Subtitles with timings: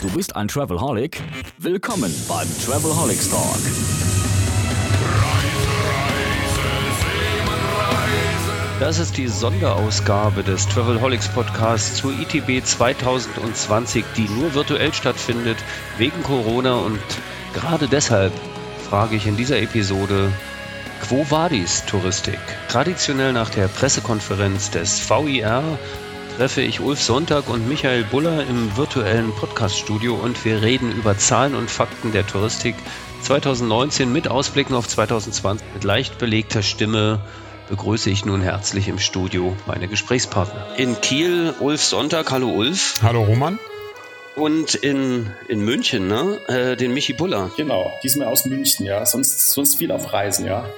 [0.00, 1.20] Du bist ein Travelholic?
[1.58, 3.58] Willkommen beim Travelholics Talk.
[8.80, 15.58] Das ist die Sonderausgabe des Travelholics Podcasts zu ITB 2020, die nur virtuell stattfindet
[15.98, 17.00] wegen Corona und
[17.52, 18.32] gerade deshalb
[18.88, 20.32] frage ich in dieser Episode,
[21.02, 22.40] Quo Vadis Touristik?
[22.68, 25.62] Traditionell nach der Pressekonferenz des VIR
[26.40, 31.54] treffe ich Ulf Sonntag und Michael Buller im virtuellen Podcaststudio und wir reden über Zahlen
[31.54, 32.76] und Fakten der Touristik
[33.20, 37.20] 2019 mit Ausblicken auf 2020 mit leicht belegter Stimme
[37.68, 40.78] begrüße ich nun herzlich im Studio meine Gesprächspartner.
[40.78, 42.30] In Kiel Ulf Sonntag.
[42.30, 42.94] Hallo Ulf.
[43.02, 43.58] Hallo Roman.
[44.36, 46.40] Und in, in München, ne?
[46.46, 47.50] Äh, den Michi Buller.
[47.56, 49.04] Genau, diesmal aus München, ja.
[49.04, 50.68] Sonst, sonst viel auf Reisen, ja.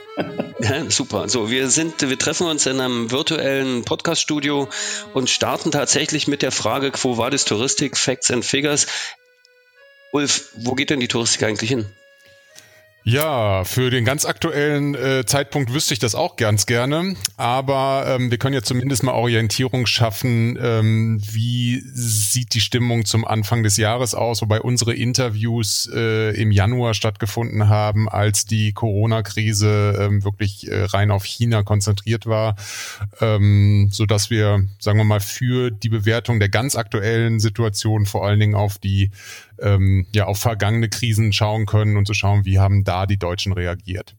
[0.61, 0.85] ja.
[0.91, 1.29] Super.
[1.29, 4.69] So, wir sind, wir treffen uns in einem virtuellen Podcaststudio
[5.13, 8.87] und starten tatsächlich mit der Frage, Quo Vadis Touristik, Facts and Figures.
[10.13, 11.87] Ulf, wo geht denn die Touristik eigentlich hin?
[13.05, 18.31] Ja, für den ganz aktuellen äh, Zeitpunkt wüsste ich das auch ganz gerne, aber ähm,
[18.31, 23.77] wir können ja zumindest mal Orientierung schaffen, ähm, wie sieht die Stimmung zum Anfang des
[23.77, 30.71] Jahres aus, wobei unsere Interviews äh, im Januar stattgefunden haben, als die Corona-Krise ähm, wirklich
[30.71, 32.55] äh, rein auf China konzentriert war,
[33.21, 38.25] ähm, so dass wir, sagen wir mal, für die Bewertung der ganz aktuellen Situation vor
[38.25, 39.11] allen Dingen auf die
[39.59, 43.53] ähm, ja auf vergangene Krisen schauen können und zu schauen, wie haben da die Deutschen
[43.53, 44.17] reagiert.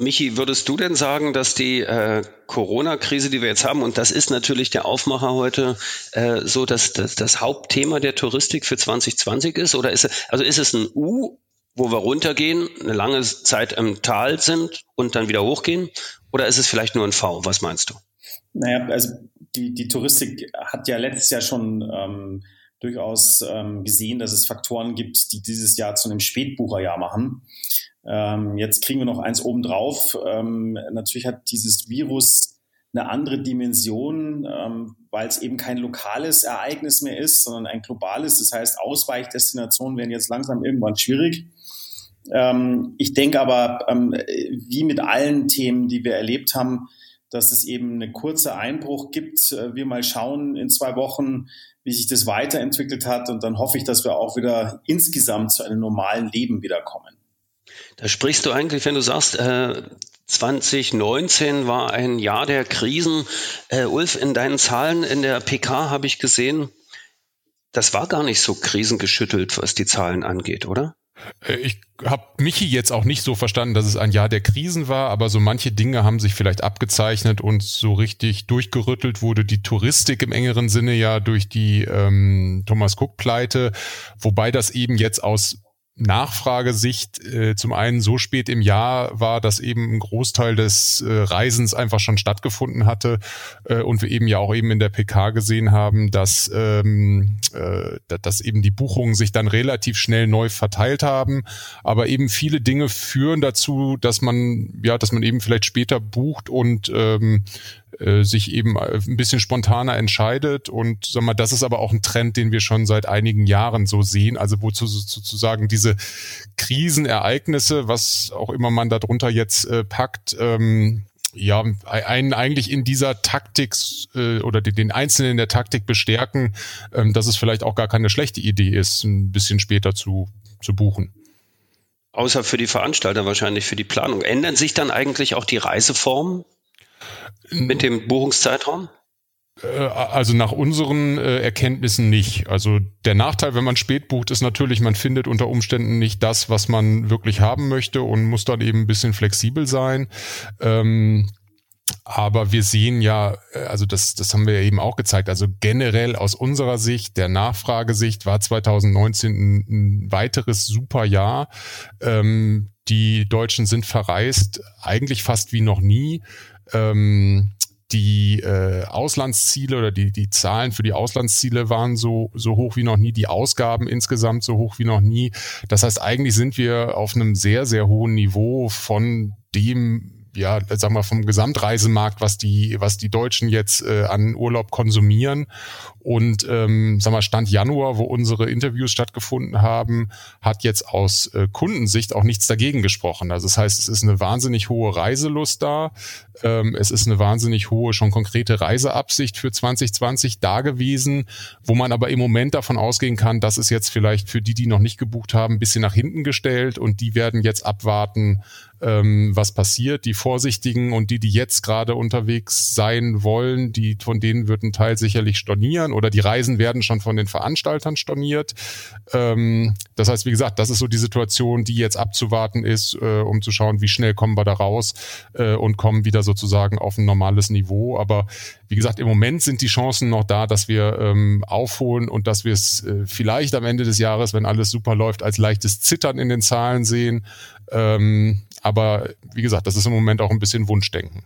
[0.00, 4.12] Michi, würdest du denn sagen, dass die äh, Corona-Krise, die wir jetzt haben, und das
[4.12, 5.76] ist natürlich der Aufmacher heute,
[6.12, 9.74] äh, so dass das, das Hauptthema der Touristik für 2020 ist?
[9.74, 11.38] Oder ist es, also ist es ein U,
[11.74, 15.90] wo wir runtergehen, eine lange Zeit im Tal sind und dann wieder hochgehen?
[16.30, 17.44] Oder ist es vielleicht nur ein V?
[17.44, 17.94] Was meinst du?
[18.52, 19.14] Naja, also
[19.56, 22.44] die, die Touristik hat ja letztes Jahr schon ähm,
[22.80, 27.42] durchaus ähm, gesehen, dass es Faktoren gibt, die dieses Jahr zu einem Spätbucherjahr machen.
[28.06, 30.16] Ähm, jetzt kriegen wir noch eins obendrauf.
[30.26, 32.58] Ähm, natürlich hat dieses Virus
[32.94, 38.38] eine andere Dimension, ähm, weil es eben kein lokales Ereignis mehr ist, sondern ein globales.
[38.38, 41.46] Das heißt, Ausweichdestinationen werden jetzt langsam irgendwann schwierig.
[42.32, 44.14] Ähm, ich denke aber, ähm,
[44.68, 46.88] wie mit allen Themen, die wir erlebt haben,
[47.30, 49.52] dass es eben eine kurze Einbruch gibt.
[49.52, 51.48] Äh, wir mal schauen in zwei Wochen,
[51.84, 53.28] wie sich das weiterentwickelt hat.
[53.28, 57.16] Und dann hoffe ich, dass wir auch wieder insgesamt zu einem normalen Leben wiederkommen.
[57.96, 59.82] Da sprichst du eigentlich, wenn du sagst, äh,
[60.26, 63.26] 2019 war ein Jahr der Krisen.
[63.68, 66.70] Äh, Ulf, in deinen Zahlen in der PK habe ich gesehen,
[67.72, 70.96] das war gar nicht so krisengeschüttelt, was die Zahlen angeht, oder?
[71.46, 74.88] Äh, ich habe Michi jetzt auch nicht so verstanden, dass es ein Jahr der Krisen
[74.88, 79.62] war, aber so manche Dinge haben sich vielleicht abgezeichnet und so richtig durchgerüttelt wurde die
[79.62, 83.72] Touristik im engeren Sinne ja durch die ähm, Thomas Cook-Pleite,
[84.18, 85.62] wobei das eben jetzt aus
[85.98, 91.12] Nachfragesicht äh, zum einen so spät im Jahr war, dass eben ein Großteil des äh,
[91.12, 93.18] Reisens einfach schon stattgefunden hatte
[93.64, 97.98] äh, und wir eben ja auch eben in der PK gesehen haben, dass, ähm, äh,
[98.22, 101.42] dass eben die Buchungen sich dann relativ schnell neu verteilt haben,
[101.82, 106.48] aber eben viele Dinge führen dazu, dass man ja, dass man eben vielleicht später bucht
[106.48, 107.44] und ähm,
[107.98, 110.68] äh, sich eben äh, ein bisschen spontaner entscheidet.
[110.68, 113.86] Und sag mal, das ist aber auch ein Trend, den wir schon seit einigen Jahren
[113.86, 114.36] so sehen.
[114.36, 115.96] Also wo sozusagen diese
[116.56, 123.20] Krisenereignisse, was auch immer man darunter jetzt äh, packt, ähm, ja, einen eigentlich in dieser
[123.22, 123.74] Taktik
[124.14, 126.54] äh, oder den, den Einzelnen in der Taktik bestärken,
[126.92, 130.28] ähm, dass es vielleicht auch gar keine schlechte Idee ist, ein bisschen später zu,
[130.62, 131.12] zu buchen.
[132.12, 134.22] Außer für die Veranstalter wahrscheinlich, für die Planung.
[134.22, 136.44] Ändern sich dann eigentlich auch die Reiseformen
[137.50, 138.88] mit dem Buchungszeitraum?
[139.62, 142.48] Äh, also nach unseren äh, Erkenntnissen nicht.
[142.48, 146.48] Also der Nachteil, wenn man spät bucht, ist natürlich, man findet unter Umständen nicht das,
[146.50, 150.08] was man wirklich haben möchte und muss dann eben ein bisschen flexibel sein.
[150.60, 151.30] Ähm,
[152.04, 155.46] aber wir sehen ja, äh, also das, das haben wir ja eben auch gezeigt, also
[155.60, 161.48] generell aus unserer Sicht, der Nachfragesicht, war 2019 ein, ein weiteres super Jahr.
[162.00, 166.22] Ähm, die Deutschen sind verreist, eigentlich fast wie noch nie
[166.72, 167.52] ähm,
[167.92, 172.82] die äh, Auslandsziele oder die, die Zahlen für die Auslandsziele waren so, so hoch wie
[172.82, 175.32] noch nie, die Ausgaben insgesamt so hoch wie noch nie.
[175.68, 180.90] Das heißt, eigentlich sind wir auf einem sehr, sehr hohen Niveau von dem, ja, sag
[180.90, 185.46] mal, vom Gesamtreisemarkt, was die, was die Deutschen jetzt äh, an Urlaub konsumieren.
[186.00, 190.08] Und ähm, sag mal, Stand Januar, wo unsere Interviews stattgefunden haben,
[190.40, 193.30] hat jetzt aus äh, Kundensicht auch nichts dagegen gesprochen.
[193.30, 195.92] Also das heißt, es ist eine wahnsinnig hohe Reiselust da.
[196.42, 201.26] Ähm, es ist eine wahnsinnig hohe, schon konkrete Reiseabsicht für 2020 da gewesen,
[201.62, 204.66] wo man aber im Moment davon ausgehen kann, dass es jetzt vielleicht für die, die
[204.66, 208.42] noch nicht gebucht haben, ein bisschen nach hinten gestellt und die werden jetzt abwarten,
[208.80, 210.04] ähm, was passiert.
[210.04, 214.72] Die Vorsichtigen und die, die jetzt gerade unterwegs sein wollen, die von denen wird ein
[214.72, 218.54] Teil sicherlich stornieren oder die Reisen werden schon von den Veranstaltern storniert.
[219.12, 223.20] Ähm, das heißt, wie gesagt, das ist so die Situation, die jetzt abzuwarten ist, äh,
[223.20, 224.94] um zu schauen, wie schnell kommen wir da raus
[225.34, 227.98] äh, und kommen wieder sozusagen auf ein normales Niveau.
[227.98, 228.26] Aber
[228.68, 232.44] wie gesagt, im Moment sind die Chancen noch da, dass wir ähm, aufholen und dass
[232.44, 236.18] wir es äh, vielleicht am Ende des Jahres, wenn alles super läuft, als leichtes Zittern
[236.18, 237.24] in den Zahlen sehen.
[237.72, 241.22] Ähm, aber wie gesagt, das ist im Moment auch ein bisschen Wunschdenken.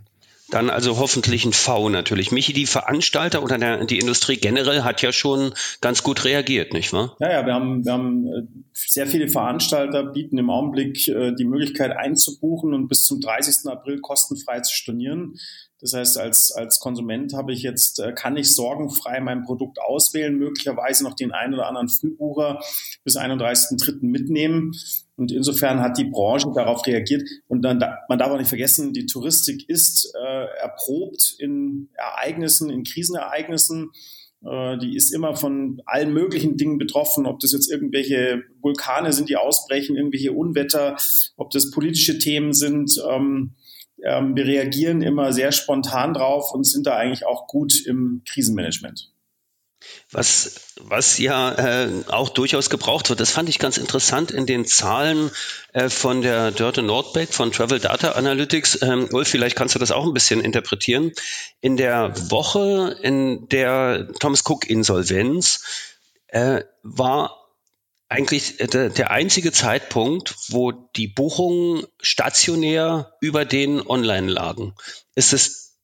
[0.52, 2.30] Dann also hoffentlich ein V natürlich.
[2.30, 6.92] Michi, die Veranstalter oder der, die Industrie generell hat ja schon ganz gut reagiert, nicht
[6.92, 7.16] wahr?
[7.20, 8.42] Ja, ja, wir haben, wir haben äh,
[8.74, 13.70] sehr viele Veranstalter bieten im Augenblick äh, die Möglichkeit einzubuchen und bis zum 30.
[13.70, 15.38] April kostenfrei zu stornieren.
[15.80, 20.36] Das heißt, als, als Konsument habe ich jetzt, äh, kann ich sorgenfrei mein Produkt auswählen,
[20.36, 22.60] möglicherweise noch den einen oder anderen Frühbucher
[23.04, 24.00] bis 31.3.
[24.02, 24.72] mitnehmen.
[25.16, 27.22] Und insofern hat die Branche darauf reagiert.
[27.46, 32.82] Und dann, man darf auch nicht vergessen, die Touristik ist äh, erprobt in Ereignissen, in
[32.82, 33.90] Krisenereignissen.
[34.44, 39.28] Äh, die ist immer von allen möglichen Dingen betroffen, ob das jetzt irgendwelche Vulkane sind,
[39.28, 40.96] die ausbrechen, irgendwelche Unwetter,
[41.36, 43.00] ob das politische Themen sind.
[43.08, 43.54] Ähm,
[44.04, 49.11] ähm, wir reagieren immer sehr spontan drauf und sind da eigentlich auch gut im Krisenmanagement.
[50.10, 54.66] Was, was ja äh, auch durchaus gebraucht wird, das fand ich ganz interessant in den
[54.66, 55.30] Zahlen
[55.72, 58.82] äh, von der Dörte Nordbeck von Travel Data Analytics.
[58.82, 61.12] Ähm, Ulf, vielleicht kannst du das auch ein bisschen interpretieren.
[61.60, 65.64] In der Woche, in der Thomas Cook Insolvenz,
[66.28, 67.42] äh, war
[68.12, 74.74] eigentlich äh, der, einzige Zeitpunkt, wo die Buchungen stationär über den Online lagen.
[75.14, 75.78] Ist es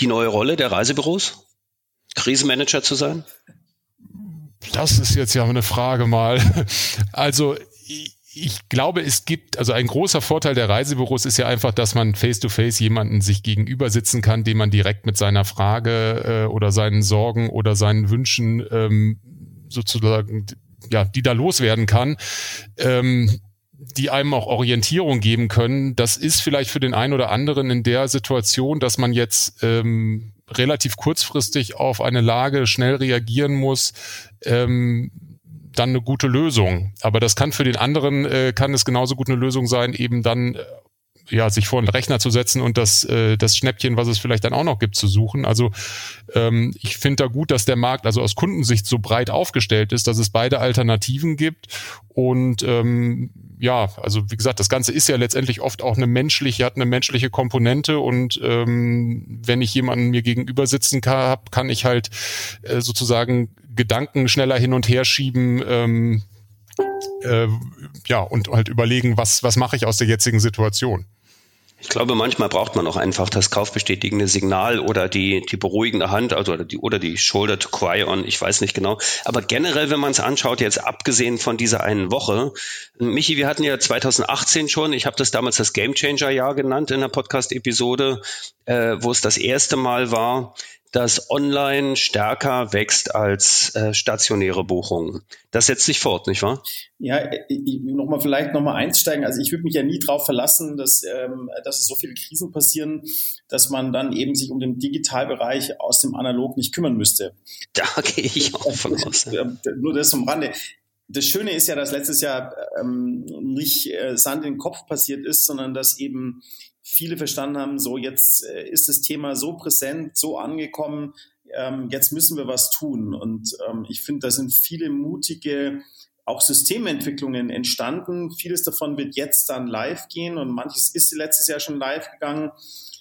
[0.00, 1.43] die neue Rolle der Reisebüros,
[2.14, 3.24] Krisenmanager zu sein?
[4.72, 6.40] Das ist jetzt ja eine Frage mal.
[7.12, 7.56] Also
[8.36, 12.14] ich glaube, es gibt, also ein großer Vorteil der Reisebüros ist ja einfach, dass man
[12.14, 16.72] face-to-face -face jemanden sich gegenüber sitzen kann, dem man direkt mit seiner Frage äh, oder
[16.72, 19.20] seinen Sorgen oder seinen Wünschen ähm,
[19.68, 20.46] sozusagen
[20.90, 22.16] ja, die da loswerden kann,
[22.76, 23.40] ähm,
[23.72, 25.96] die einem auch Orientierung geben können.
[25.96, 30.33] Das ist vielleicht für den einen oder anderen in der Situation, dass man jetzt ähm,
[30.50, 33.92] relativ kurzfristig auf eine Lage schnell reagieren muss,
[34.44, 35.10] ähm,
[35.72, 36.92] dann eine gute Lösung.
[37.00, 40.22] Aber das kann für den anderen, äh, kann es genauso gut eine Lösung sein, eben
[40.22, 40.64] dann äh,
[41.30, 44.44] ja, sich vor den Rechner zu setzen und das, äh, das Schnäppchen, was es vielleicht
[44.44, 45.44] dann auch noch gibt, zu suchen.
[45.44, 45.70] Also
[46.34, 50.06] ähm, ich finde da gut, dass der Markt also aus Kundensicht so breit aufgestellt ist,
[50.06, 51.68] dass es beide Alternativen gibt.
[52.08, 56.64] Und ähm, ja, also wie gesagt, das Ganze ist ja letztendlich oft auch eine menschliche,
[56.64, 61.84] hat eine menschliche Komponente und ähm, wenn ich jemanden mir gegenüber sitzen kann, kann ich
[61.84, 62.10] halt
[62.62, 65.62] äh, sozusagen Gedanken schneller hin und her schieben.
[65.66, 66.22] Ähm,
[67.22, 67.48] äh,
[68.06, 71.06] ja, und halt überlegen, was, was mache ich aus der jetzigen Situation.
[71.84, 76.32] Ich glaube, manchmal braucht man auch einfach das kaufbestätigende Signal oder die, die beruhigende Hand,
[76.32, 78.98] also oder die, oder die Shoulder to cry on, ich weiß nicht genau.
[79.26, 82.52] Aber generell, wenn man es anschaut, jetzt abgesehen von dieser einen Woche,
[82.98, 86.90] Michi, wir hatten ja 2018 schon, ich habe das damals das Game Changer Jahr genannt
[86.90, 88.22] in der Podcast-Episode,
[88.64, 90.54] äh, wo es das erste Mal war,
[90.94, 95.22] dass online stärker wächst als äh, stationäre Buchungen.
[95.50, 96.62] Das setzt sich fort, nicht wahr?
[97.00, 97.28] Ja,
[97.82, 99.24] nochmal vielleicht nochmal einsteigen.
[99.24, 102.52] Also ich würde mich ja nie darauf verlassen, dass, ähm, dass es so viele Krisen
[102.52, 103.02] passieren,
[103.48, 107.34] dass man dann eben sich um den Digitalbereich aus dem Analog nicht kümmern müsste.
[107.72, 109.24] Da gehe ich auch von aus.
[109.32, 109.44] Ja.
[109.76, 110.52] Nur das am Rande.
[111.08, 115.26] Das Schöne ist ja, dass letztes Jahr ähm, nicht äh, Sand in den Kopf passiert
[115.26, 116.40] ist, sondern dass eben
[116.84, 121.14] viele verstanden haben, so jetzt äh, ist das Thema so präsent, so angekommen,
[121.56, 123.14] ähm, jetzt müssen wir was tun.
[123.14, 125.80] Und ähm, ich finde, da sind viele mutige
[126.26, 128.30] auch Systementwicklungen entstanden.
[128.32, 132.50] Vieles davon wird jetzt dann live gehen und manches ist letztes Jahr schon live gegangen.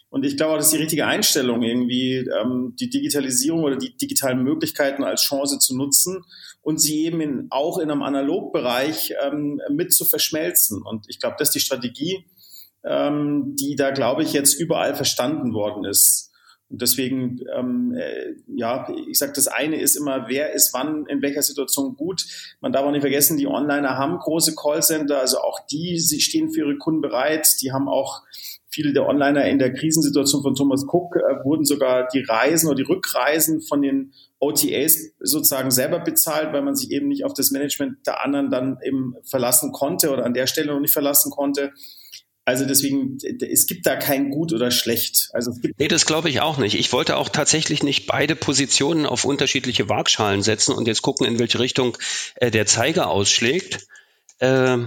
[0.09, 4.43] Und ich glaube, das ist die richtige Einstellung, irgendwie ähm, die Digitalisierung oder die digitalen
[4.43, 6.23] Möglichkeiten als Chance zu nutzen
[6.61, 10.81] und sie eben in, auch in einem Analogbereich ähm, mit zu verschmelzen.
[10.81, 12.25] Und ich glaube, das ist die Strategie,
[12.85, 16.31] ähm, die da, glaube ich, jetzt überall verstanden worden ist.
[16.69, 21.21] Und deswegen, ähm, äh, ja, ich sage, das eine ist immer, wer ist wann in
[21.21, 22.25] welcher Situation gut.
[22.61, 26.51] Man darf auch nicht vergessen, die Onliner haben große Callcenter, also auch die, sie stehen
[26.51, 27.47] für ihre Kunden bereit.
[27.61, 28.23] Die haben auch
[28.69, 32.77] viele der Onliner in der Krisensituation von Thomas Cook äh, wurden sogar die Reisen oder
[32.77, 37.51] die Rückreisen von den OTAs sozusagen selber bezahlt, weil man sich eben nicht auf das
[37.51, 41.71] Management der anderen dann eben verlassen konnte oder an der Stelle noch nicht verlassen konnte.
[42.45, 45.29] Also deswegen, es gibt da kein gut oder schlecht.
[45.31, 46.75] Also es gibt nee, das glaube ich auch nicht.
[46.75, 51.39] Ich wollte auch tatsächlich nicht beide Positionen auf unterschiedliche Waagschalen setzen und jetzt gucken, in
[51.39, 51.97] welche Richtung
[52.35, 53.87] äh, der Zeiger ausschlägt.
[54.39, 54.77] Äh,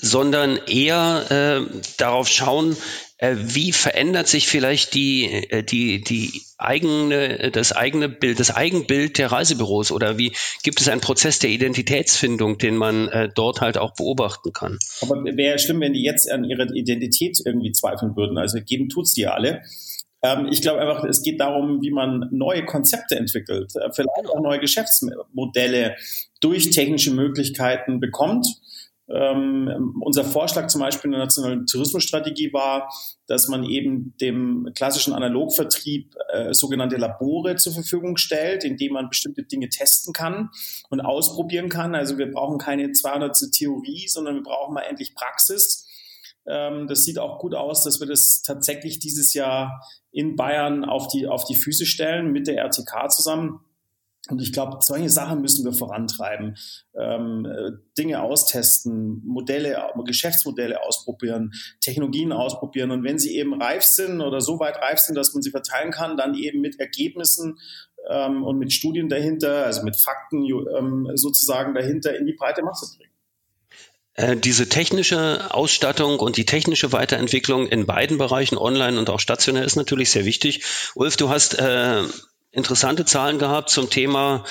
[0.00, 2.76] sondern eher äh, darauf schauen,
[3.18, 9.18] äh, wie verändert sich vielleicht die, äh, die, die eigene, das eigene Bild, das Eigenbild
[9.18, 13.76] der Reisebüros oder wie gibt es einen Prozess der Identitätsfindung, den man äh, dort halt
[13.76, 14.78] auch beobachten kann?
[15.02, 18.38] Aber wäre schlimm, wenn die jetzt an ihrer Identität irgendwie zweifeln würden.
[18.38, 19.62] Also geben tut's die ja alle.
[20.22, 24.30] Ähm, ich glaube einfach, es geht darum, wie man neue Konzepte entwickelt, äh, vielleicht genau.
[24.32, 25.96] auch neue Geschäftsmodelle
[26.40, 28.46] durch technische Möglichkeiten bekommt
[29.10, 32.92] ähm, unser Vorschlag zum Beispiel in der nationalen Tourismusstrategie war,
[33.26, 39.44] dass man eben dem klassischen Analogvertrieb äh, sogenannte Labore zur Verfügung stellt, indem man bestimmte
[39.44, 40.50] Dinge testen kann
[40.90, 41.94] und ausprobieren kann.
[41.94, 45.86] Also wir brauchen keine 200 Theorie, sondern wir brauchen mal endlich Praxis.
[46.46, 51.08] Ähm, das sieht auch gut aus, dass wir das tatsächlich dieses Jahr in Bayern auf
[51.08, 53.60] die, auf die Füße stellen mit der RTK zusammen
[54.30, 56.56] und ich glaube, solche Sachen müssen wir vorantreiben,
[56.98, 62.90] ähm, äh, Dinge austesten, Modelle, Geschäftsmodelle ausprobieren, Technologien ausprobieren.
[62.90, 65.90] Und wenn sie eben reif sind oder so weit reif sind, dass man sie verteilen
[65.90, 67.58] kann, dann eben mit Ergebnissen
[68.08, 72.96] ähm, und mit Studien dahinter, also mit Fakten ähm, sozusagen dahinter in die breite Masse
[72.96, 73.12] bringen
[74.14, 79.64] äh, diese technische Ausstattung und die technische Weiterentwicklung in beiden Bereichen, online und auch stationär,
[79.64, 80.64] ist natürlich sehr wichtig.
[80.96, 82.02] Ulf, du hast äh,
[82.58, 84.44] interessante Zahlen gehabt zum Thema,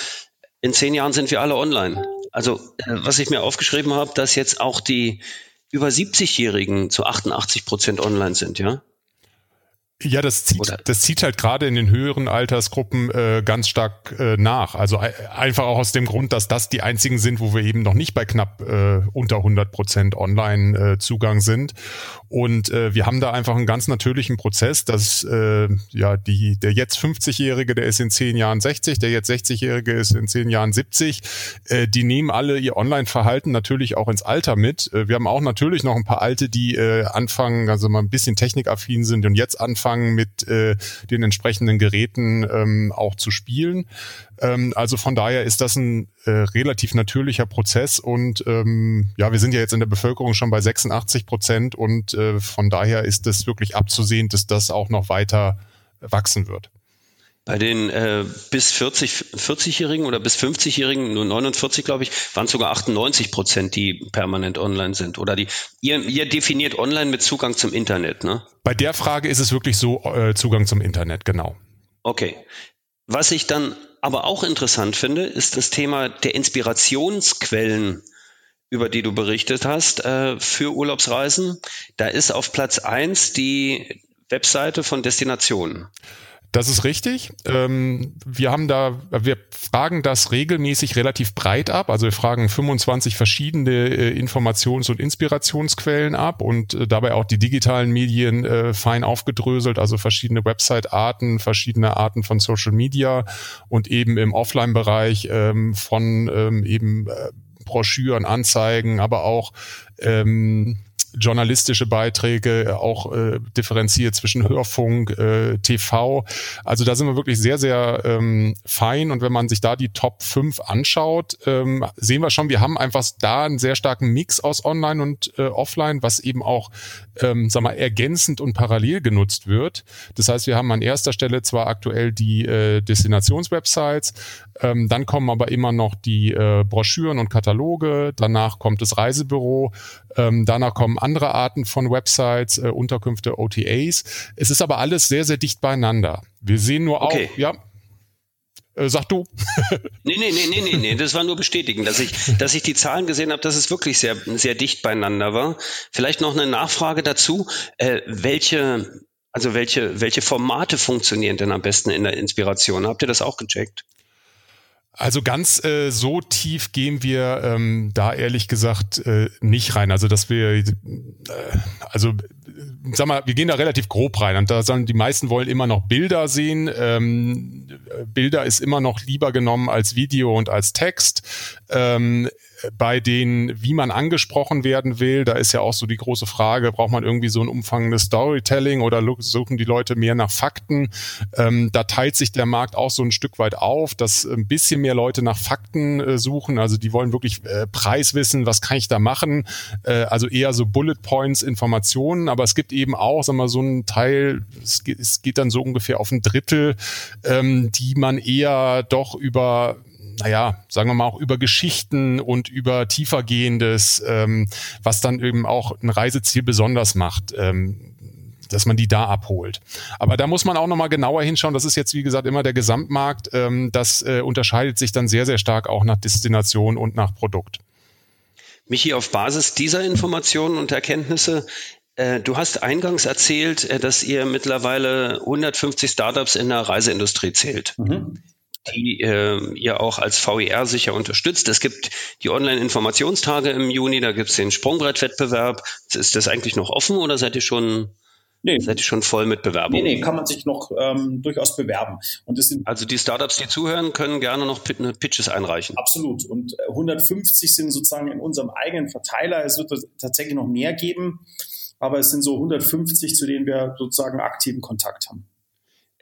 [0.62, 2.04] in zehn Jahren sind wir alle online.
[2.32, 5.22] Also äh, was ich mir aufgeschrieben habe, dass jetzt auch die
[5.72, 8.82] über 70-Jährigen zu 88 Prozent online sind, ja?
[10.04, 14.38] Ja, das zieht, das zieht halt gerade in den höheren Altersgruppen äh, ganz stark äh,
[14.38, 14.76] nach.
[14.76, 17.82] Also äh, einfach auch aus dem Grund, dass das die einzigen sind, wo wir eben
[17.82, 21.74] noch nicht bei knapp äh, unter 100 Prozent Online-Zugang äh, sind.
[22.30, 26.74] Und äh, wir haben da einfach einen ganz natürlichen Prozess, dass äh, ja die der
[26.74, 30.74] jetzt 50-Jährige, der ist in zehn Jahren 60, der jetzt 60-Jährige ist in zehn Jahren
[30.74, 31.22] 70.
[31.70, 34.94] Äh, die nehmen alle ihr Online-Verhalten natürlich auch ins Alter mit.
[34.94, 38.10] Äh, wir haben auch natürlich noch ein paar Alte, die äh, anfangen, also mal ein
[38.12, 40.76] bisschen technikaffin sind und jetzt anfangen anfangen, mit äh,
[41.10, 43.86] den entsprechenden Geräten ähm, auch zu spielen.
[44.40, 49.40] Ähm, also von daher ist das ein äh, relativ natürlicher Prozess und ähm, ja, wir
[49.40, 53.26] sind ja jetzt in der Bevölkerung schon bei 86 Prozent und äh, von daher ist
[53.28, 55.58] es wirklich abzusehen, dass das auch noch weiter
[56.02, 56.70] wachsen wird.
[57.48, 62.52] Bei den äh, bis 40, 40-Jährigen oder bis 50-Jährigen, nur 49 glaube ich, waren es
[62.52, 65.18] sogar 98 Prozent, die permanent online sind.
[65.18, 65.48] Oder die,
[65.80, 68.46] ihr, ihr definiert online mit Zugang zum Internet, ne?
[68.64, 71.56] Bei der Frage ist es wirklich so äh, Zugang zum Internet, genau.
[72.04, 72.36] Okay.
[73.06, 78.04] Was ich dann aber auch interessant finde, ist das Thema der Inspirationsquellen,
[78.70, 81.62] über die du berichtet hast, äh, für Urlaubsreisen.
[81.96, 85.88] Da ist auf Platz eins die Webseite von Destinationen.
[86.54, 87.34] Das ist richtig.
[87.46, 91.90] Ähm, wir haben da, wir fragen das regelmäßig relativ breit ab.
[91.90, 97.38] Also wir fragen 25 verschiedene äh, Informations- und Inspirationsquellen ab und äh, dabei auch die
[97.38, 103.26] digitalen Medien äh, fein aufgedröselt, also verschiedene Website-Arten, verschiedene Arten von Social Media
[103.68, 107.08] und eben im Offline-Bereich ähm, von ähm, eben
[107.66, 109.52] Broschüren, Anzeigen, aber auch
[110.00, 110.80] ähm,
[111.14, 116.26] journalistische Beiträge, äh, auch äh, differenziert zwischen Hörfunk, äh, TV.
[116.64, 119.12] Also da sind wir wirklich sehr, sehr ähm, fein.
[119.12, 122.78] Und wenn man sich da die Top 5 anschaut, ähm, sehen wir schon, wir haben
[122.78, 126.70] einfach da einen sehr starken Mix aus Online und äh, Offline, was eben auch,
[127.22, 129.84] ähm, sag mal, ergänzend und parallel genutzt wird.
[130.16, 134.14] Das heißt, wir haben an erster Stelle zwar aktuell die äh, Destinationswebsites,
[134.62, 139.72] ähm, dann kommen aber immer noch die äh, Broschüren und Kataloge, danach kommt das Reisebüro,
[140.16, 144.04] ähm, danach kommen andere Arten von Websites, äh, Unterkünfte, OTAs.
[144.36, 146.22] Es ist aber alles sehr, sehr dicht beieinander.
[146.42, 147.30] Wir sehen nur okay.
[147.34, 147.54] auch, ja,
[148.78, 149.26] äh, sag du.
[150.04, 152.76] nee, nee, nee, nee, nee, nee, das war nur bestätigen, dass ich, dass ich die
[152.76, 155.58] Zahlen gesehen habe, dass es wirklich sehr, sehr dicht beieinander war.
[155.92, 157.48] Vielleicht noch eine Nachfrage dazu.
[157.78, 162.86] Äh, welche, also welche, welche Formate funktionieren denn am besten in der Inspiration?
[162.86, 163.84] Habt ihr das auch gecheckt?
[165.00, 169.92] Also ganz äh, so tief gehen wir ähm, da ehrlich gesagt äh, nicht rein.
[169.92, 170.64] Also dass wir, äh,
[171.82, 172.14] also
[172.94, 174.36] sag mal, wir gehen da relativ grob rein.
[174.38, 176.68] Und da sagen die meisten wollen immer noch Bilder sehen.
[176.76, 177.68] Ähm,
[178.08, 181.22] Bilder ist immer noch lieber genommen als Video und als Text.
[181.70, 182.28] Ähm,
[182.78, 186.72] bei den, wie man angesprochen werden will, da ist ja auch so die große Frage,
[186.72, 190.90] braucht man irgendwie so ein umfangendes Storytelling oder suchen die Leute mehr nach Fakten?
[191.36, 194.82] Ähm, da teilt sich der Markt auch so ein Stück weit auf, dass ein bisschen
[194.82, 196.58] mehr Leute nach Fakten äh, suchen.
[196.58, 199.48] Also die wollen wirklich äh, Preis wissen, was kann ich da machen?
[199.84, 203.60] Äh, also eher so Bullet Points, Informationen, aber es gibt eben auch, sagen wir, so
[203.60, 206.76] einen Teil, es geht, es geht dann so ungefähr auf ein Drittel,
[207.24, 209.78] ähm, die man eher doch über
[210.20, 214.50] naja, sagen wir mal auch über Geschichten und über tiefergehendes, ähm,
[214.84, 217.34] was dann eben auch ein Reiseziel besonders macht.
[217.38, 217.94] Ähm,
[218.50, 219.60] dass man die da abholt.
[220.00, 221.54] Aber da muss man auch nochmal genauer hinschauen.
[221.54, 223.30] Das ist jetzt, wie gesagt, immer der Gesamtmarkt.
[223.34, 227.58] Ähm, das äh, unterscheidet sich dann sehr, sehr stark auch nach Destination und nach Produkt.
[228.66, 231.46] Michi, auf Basis dieser Informationen und Erkenntnisse,
[231.98, 237.74] äh, du hast eingangs erzählt, äh, dass ihr mittlerweile 150 Startups in der Reiseindustrie zählt.
[237.78, 238.24] Mhm
[238.76, 241.48] die äh, ihr auch als VER sicher unterstützt.
[241.48, 241.90] Es gibt
[242.24, 245.64] die Online-Informationstage im Juni, da gibt es den Sprungbrettwettbewerb.
[245.94, 247.90] Ist das eigentlich noch offen oder seid ihr schon
[248.44, 248.60] Nee.
[248.60, 249.84] Seid ihr schon voll mit Bewerbungen?
[249.84, 251.98] Nee, nee, kann man sich noch ähm, durchaus bewerben.
[252.26, 255.76] Und sind also die Startups, die zuhören, können gerne noch Pitches einreichen.
[255.78, 256.24] Absolut.
[256.26, 259.44] Und 150 äh, sind sozusagen in unserem eigenen Verteiler.
[259.44, 261.26] Es wird tatsächlich noch mehr geben,
[261.80, 265.28] aber es sind so 150, zu denen wir sozusagen aktiven Kontakt haben.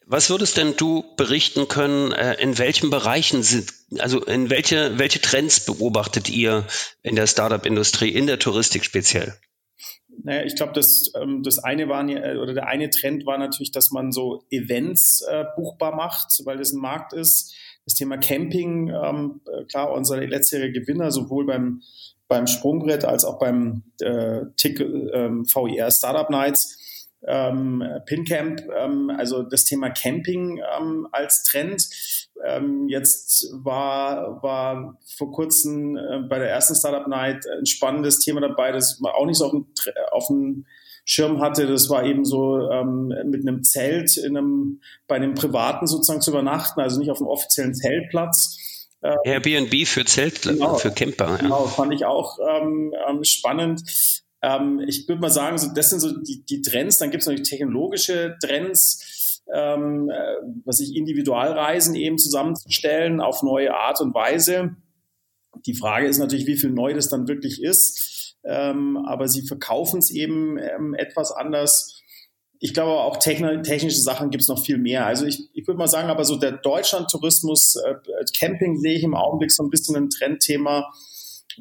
[0.08, 5.20] Was würdest denn du berichten können, äh, in welchen Bereichen sind, also in welche, welche
[5.20, 6.66] Trends beobachtet ihr
[7.02, 9.34] in der Startup-Industrie, in der Touristik speziell?
[10.24, 13.72] Naja, ich glaube, das, ähm, das eine war, äh, oder der eine Trend war natürlich,
[13.72, 17.56] dass man so Events äh, buchbar macht, weil das ein Markt ist.
[17.86, 21.82] Das Thema Camping, ähm, klar, unser letztjähriger Gewinner, sowohl beim,
[22.28, 26.80] beim Sprungbrett als auch beim äh, TIC ähm, VIR Startup Nights
[27.28, 31.88] ähm, PinCamp, ähm, also das Thema Camping ähm, als Trend.
[32.46, 38.42] Ähm, jetzt war, war vor kurzem äh, bei der ersten Startup Night ein spannendes Thema
[38.42, 39.68] dabei, das man auch nicht so auf dem,
[40.12, 40.66] auf dem
[41.06, 41.68] Schirm hatte.
[41.68, 46.32] Das war eben so ähm, mit einem Zelt in einem, bei einem Privaten sozusagen zu
[46.32, 48.90] übernachten, also nicht auf einem offiziellen Zeltplatz.
[49.04, 51.30] Ähm, Airbnb für Zelt, genau, für Camper.
[51.30, 51.38] Ja.
[51.38, 53.84] Genau, fand ich auch ähm, ähm spannend.
[54.46, 57.00] Ähm, ich würde mal sagen, so, das sind so die, die Trends.
[57.00, 60.36] Dann gibt es natürlich technologische Trends, ähm, äh,
[60.66, 64.76] was ich Individualreisen eben zusammenzustellen auf neue Art und Weise.
[65.66, 68.36] Die Frage ist natürlich, wie viel neu das dann wirklich ist.
[68.44, 72.04] Ähm, aber sie verkaufen es eben ähm, etwas anders.
[72.60, 75.08] Ich glaube auch technische Sachen gibt es noch viel mehr.
[75.08, 77.96] Also ich, ich würde mal sagen, aber so der Deutschland-Tourismus, äh,
[78.38, 80.92] Camping sehe ich im Augenblick so ein bisschen ein Trendthema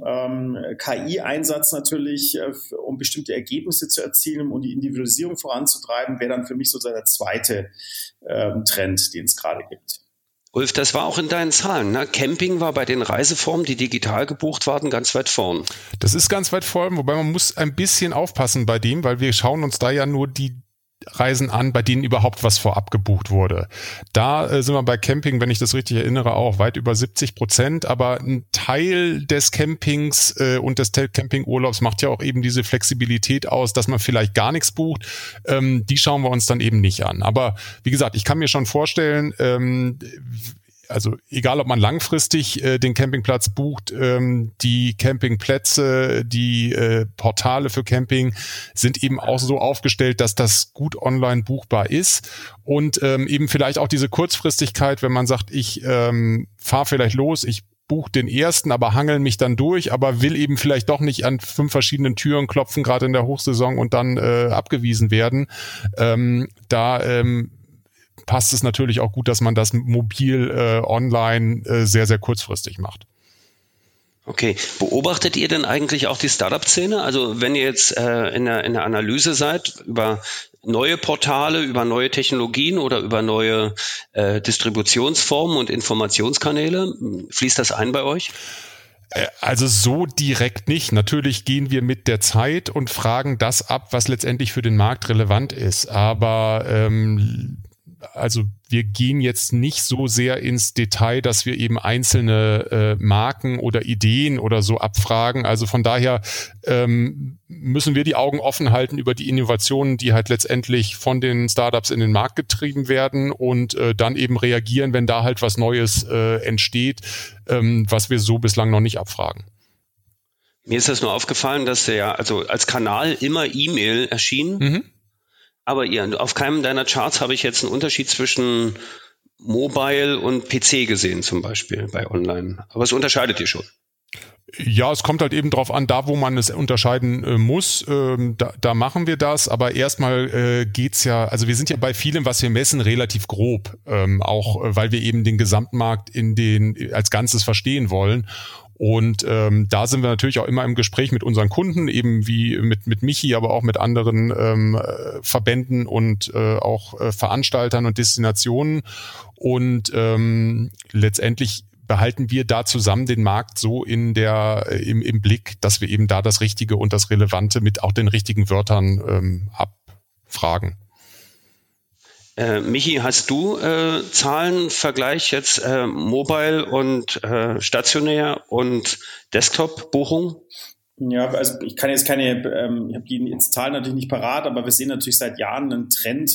[0.05, 6.47] ähm, KI-Einsatz natürlich, äh, um bestimmte Ergebnisse zu erzielen und die Individualisierung voranzutreiben, wäre dann
[6.47, 7.71] für mich so der zweite
[8.27, 10.01] ähm, Trend, den es gerade gibt.
[10.55, 11.91] Ulf, das war auch in deinen Zahlen.
[11.91, 12.07] Ne?
[12.07, 15.65] Camping war bei den Reiseformen, die digital gebucht waren, ganz weit vorn.
[15.99, 19.33] Das ist ganz weit vorn, wobei man muss ein bisschen aufpassen bei dem, weil wir
[19.33, 20.64] schauen uns da ja nur die
[21.13, 23.69] Reisen an, bei denen überhaupt was vorab gebucht wurde.
[24.13, 27.35] Da äh, sind wir bei Camping, wenn ich das richtig erinnere, auch weit über 70
[27.35, 27.87] Prozent.
[27.87, 33.49] Aber ein Teil des Campings äh, und des Campingurlaubs macht ja auch eben diese Flexibilität
[33.49, 35.07] aus, dass man vielleicht gar nichts bucht.
[35.47, 37.23] Ähm, die schauen wir uns dann eben nicht an.
[37.23, 39.99] Aber wie gesagt, ich kann mir schon vorstellen, ähm,
[40.95, 47.69] also egal ob man langfristig äh, den Campingplatz bucht, ähm, die Campingplätze, die äh, Portale
[47.69, 48.33] für Camping
[48.75, 52.31] sind eben auch so aufgestellt, dass das gut online buchbar ist
[52.63, 57.45] und ähm, eben vielleicht auch diese Kurzfristigkeit, wenn man sagt, ich ähm, fahre vielleicht los,
[57.45, 61.25] ich buche den ersten, aber hangel mich dann durch, aber will eben vielleicht doch nicht
[61.25, 65.49] an fünf verschiedenen Türen klopfen, gerade in der Hochsaison und dann äh, abgewiesen werden.
[65.99, 67.51] Ähm, da ähm,
[68.27, 72.79] passt es natürlich auch gut, dass man das mobil äh, online äh, sehr, sehr kurzfristig
[72.79, 73.07] macht.
[74.27, 77.03] Okay, beobachtet ihr denn eigentlich auch die Startup-Szene?
[77.03, 80.23] Also wenn ihr jetzt äh, in, der, in der Analyse seid über
[80.63, 83.75] neue Portale, über neue Technologien oder über neue
[84.13, 86.95] äh, Distributionsformen und Informationskanäle,
[87.31, 88.31] fließt das ein bei euch?
[89.11, 90.93] Äh, also so direkt nicht.
[90.93, 95.09] Natürlich gehen wir mit der Zeit und fragen das ab, was letztendlich für den Markt
[95.11, 95.87] relevant ist.
[95.91, 97.59] Aber ähm,
[98.13, 103.59] also wir gehen jetzt nicht so sehr ins Detail, dass wir eben einzelne äh, Marken
[103.59, 105.47] oder Ideen oder so abfragen.
[105.47, 106.21] Also von daher
[106.65, 111.49] ähm, müssen wir die Augen offen halten über die Innovationen, die halt letztendlich von den
[111.49, 115.57] Startups in den Markt getrieben werden und äh, dann eben reagieren, wenn da halt was
[115.57, 117.01] Neues äh, entsteht,
[117.49, 119.45] ähm, was wir so bislang noch nicht abfragen.
[120.67, 124.59] Mir ist das nur aufgefallen, dass der also als Kanal immer E-Mail erschien.
[124.59, 124.85] Mhm.
[125.65, 128.75] Aber ja, auf keinem deiner Charts habe ich jetzt einen Unterschied zwischen
[129.39, 132.65] Mobile und PC gesehen, zum Beispiel bei Online.
[132.71, 133.65] Aber es unterscheidet ihr schon.
[134.59, 138.37] Ja, es kommt halt eben drauf an, da wo man es unterscheiden äh, muss, ähm,
[138.37, 139.49] da, da machen wir das.
[139.49, 143.27] Aber erstmal äh, geht's ja, also wir sind ja bei vielem, was wir messen, relativ
[143.27, 148.29] grob, ähm, auch äh, weil wir eben den Gesamtmarkt in den als Ganzes verstehen wollen.
[148.77, 152.59] Und ähm, da sind wir natürlich auch immer im Gespräch mit unseren Kunden, eben wie
[152.59, 154.81] mit, mit Michi, aber auch mit anderen ähm,
[155.23, 158.83] Verbänden und äh, auch äh, Veranstaltern und Destinationen.
[159.37, 165.61] Und ähm, letztendlich behalten wir da zusammen den Markt so in der im, im Blick,
[165.61, 169.51] dass wir eben da das Richtige und das Relevante mit auch den richtigen Wörtern ähm,
[169.53, 170.77] abfragen.
[172.37, 178.99] Äh, Michi, hast du äh, Zahlenvergleich jetzt äh, Mobile und äh, stationär und
[179.33, 180.41] Desktop-Buchung?
[180.97, 184.47] Ja, also ich kann jetzt keine, ähm, ich habe die jetzt Zahlen natürlich nicht parat,
[184.47, 186.33] aber wir sehen natürlich seit Jahren einen Trend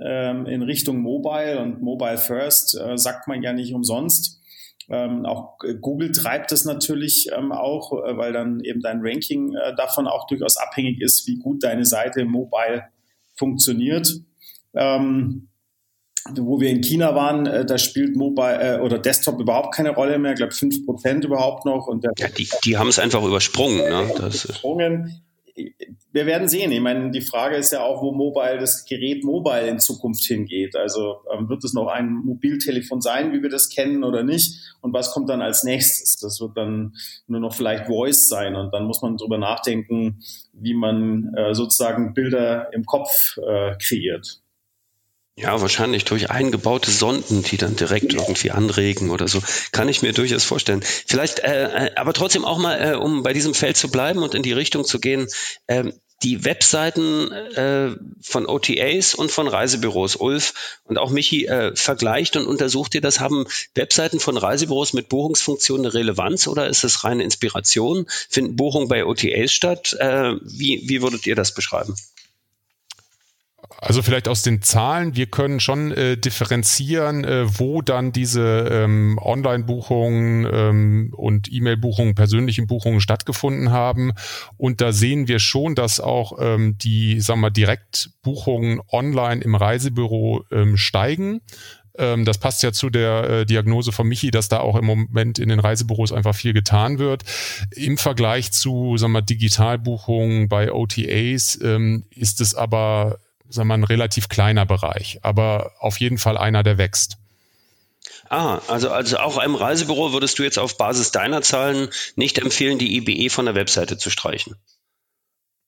[0.00, 4.40] ähm, in Richtung Mobile und Mobile First, äh, sagt man ja nicht umsonst.
[4.88, 9.74] Ähm, auch Google treibt es natürlich ähm, auch, äh, weil dann eben dein Ranking äh,
[9.74, 12.84] davon auch durchaus abhängig ist, wie gut deine Seite mobile
[13.34, 14.08] funktioniert.
[14.76, 15.48] Ähm,
[16.34, 20.18] wo wir in China waren, äh, da spielt Mobile äh, oder Desktop überhaupt keine Rolle
[20.18, 21.86] mehr, ich glaube 5% überhaupt noch.
[21.86, 23.78] Und ja, die, die haben es einfach übersprungen.
[23.78, 24.12] Ne?
[24.16, 25.22] Das übersprungen.
[26.12, 26.70] Wir werden sehen.
[26.70, 30.76] Ich meine, die Frage ist ja auch, wo Mobile, das Gerät Mobile in Zukunft hingeht.
[30.76, 34.74] Also ähm, wird es noch ein Mobiltelefon sein, wie wir das kennen oder nicht?
[34.82, 36.18] Und was kommt dann als nächstes?
[36.18, 36.94] Das wird dann
[37.26, 38.54] nur noch vielleicht Voice sein.
[38.54, 40.20] Und dann muss man drüber nachdenken,
[40.52, 44.42] wie man äh, sozusagen Bilder im Kopf äh, kreiert.
[45.38, 49.42] Ja, wahrscheinlich durch eingebaute Sonden, die dann direkt irgendwie anregen oder so.
[49.70, 50.82] Kann ich mir durchaus vorstellen.
[50.82, 54.34] Vielleicht, äh, äh, aber trotzdem auch mal, äh, um bei diesem Feld zu bleiben und
[54.34, 55.28] in die Richtung zu gehen,
[55.66, 62.36] äh, die Webseiten äh, von OTAs und von Reisebüros, Ulf und auch Michi, äh, vergleicht
[62.36, 63.20] und untersucht ihr das?
[63.20, 63.44] Haben
[63.74, 68.06] Webseiten von Reisebüros mit Buchungsfunktion eine Relevanz oder ist es reine Inspiration?
[68.30, 69.92] Finden Buchungen bei OTAs statt?
[70.00, 71.94] Äh, wie, wie würdet ihr das beschreiben?
[73.78, 79.18] Also vielleicht aus den Zahlen, wir können schon äh, differenzieren, äh, wo dann diese ähm,
[79.22, 84.12] Online-Buchungen ähm, und E-Mail-Buchungen, persönlichen Buchungen stattgefunden haben.
[84.56, 90.44] Und da sehen wir schon, dass auch ähm, die, sagen wir, Direktbuchungen online im Reisebüro
[90.50, 91.40] ähm, steigen.
[91.98, 95.38] Ähm, das passt ja zu der äh, Diagnose von Michi, dass da auch im Moment
[95.38, 97.24] in den Reisebüros einfach viel getan wird.
[97.74, 103.84] Im Vergleich zu sagen wir, Digitalbuchungen bei OTAs ähm, ist es aber sagen wir, ein
[103.84, 107.18] relativ kleiner Bereich, aber auf jeden Fall einer, der wächst.
[108.28, 112.78] Ah, also, also auch einem Reisebüro würdest du jetzt auf Basis deiner Zahlen nicht empfehlen,
[112.78, 114.56] die IBE von der Webseite zu streichen?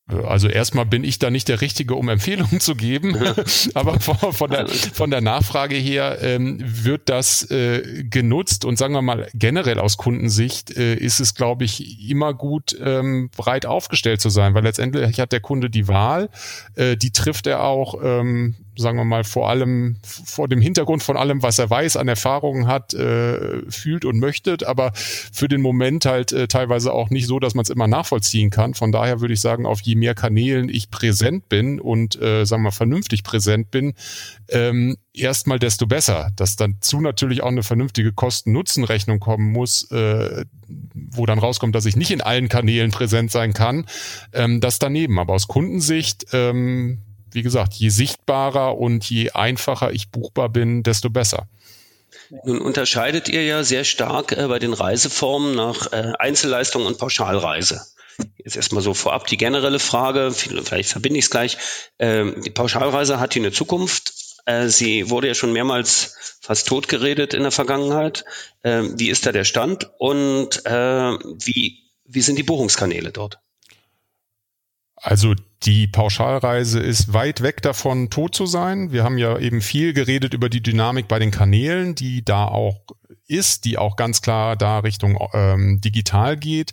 [0.08, 3.16] Also erstmal bin ich da nicht der Richtige, um Empfehlungen zu geben,
[3.74, 8.64] aber von, von, der, von der Nachfrage her ähm, wird das äh, genutzt.
[8.64, 13.28] Und sagen wir mal generell aus Kundensicht äh, ist es, glaube ich, immer gut ähm,
[13.36, 16.30] breit aufgestellt zu sein, weil letztendlich hat der Kunde die Wahl,
[16.74, 21.16] äh, die trifft er auch ähm, sagen wir mal, vor allem vor dem Hintergrund von
[21.16, 26.06] allem, was er weiß, an Erfahrungen hat, äh, fühlt und möchte, aber für den Moment
[26.06, 28.74] halt äh, teilweise auch nicht so, dass man es immer nachvollziehen kann.
[28.74, 32.62] Von daher würde ich sagen, auf je mehr Kanälen ich präsent bin und äh, sagen
[32.62, 33.94] wir vernünftig präsent bin,
[34.48, 36.30] ähm, erstmal desto besser.
[36.36, 41.96] Dass dazu natürlich auch eine vernünftige Kosten-Nutzen-Rechnung kommen muss, äh, wo dann rauskommt, dass ich
[41.96, 43.86] nicht in allen Kanälen präsent sein kann,
[44.32, 45.18] ähm, das daneben.
[45.18, 46.98] Aber aus Kundensicht ähm,
[47.32, 51.48] wie gesagt, je sichtbarer und je einfacher ich buchbar bin, desto besser.
[52.44, 57.82] Nun unterscheidet ihr ja sehr stark äh, bei den Reiseformen nach äh, Einzelleistung und Pauschalreise.
[58.36, 61.58] Jetzt erstmal so vorab die generelle Frage, vielleicht verbinde ich es gleich.
[61.98, 64.12] Ähm, die Pauschalreise hat hier eine Zukunft.
[64.46, 68.24] Äh, sie wurde ja schon mehrmals fast totgeredet in der Vergangenheit.
[68.64, 73.38] Ähm, wie ist da der Stand und äh, wie, wie sind die Buchungskanäle dort?
[75.00, 78.92] Also die Pauschalreise ist weit weg davon, tot zu sein.
[78.92, 82.80] Wir haben ja eben viel geredet über die Dynamik bei den Kanälen, die da auch
[83.28, 86.72] ist, die auch ganz klar da Richtung ähm, digital geht.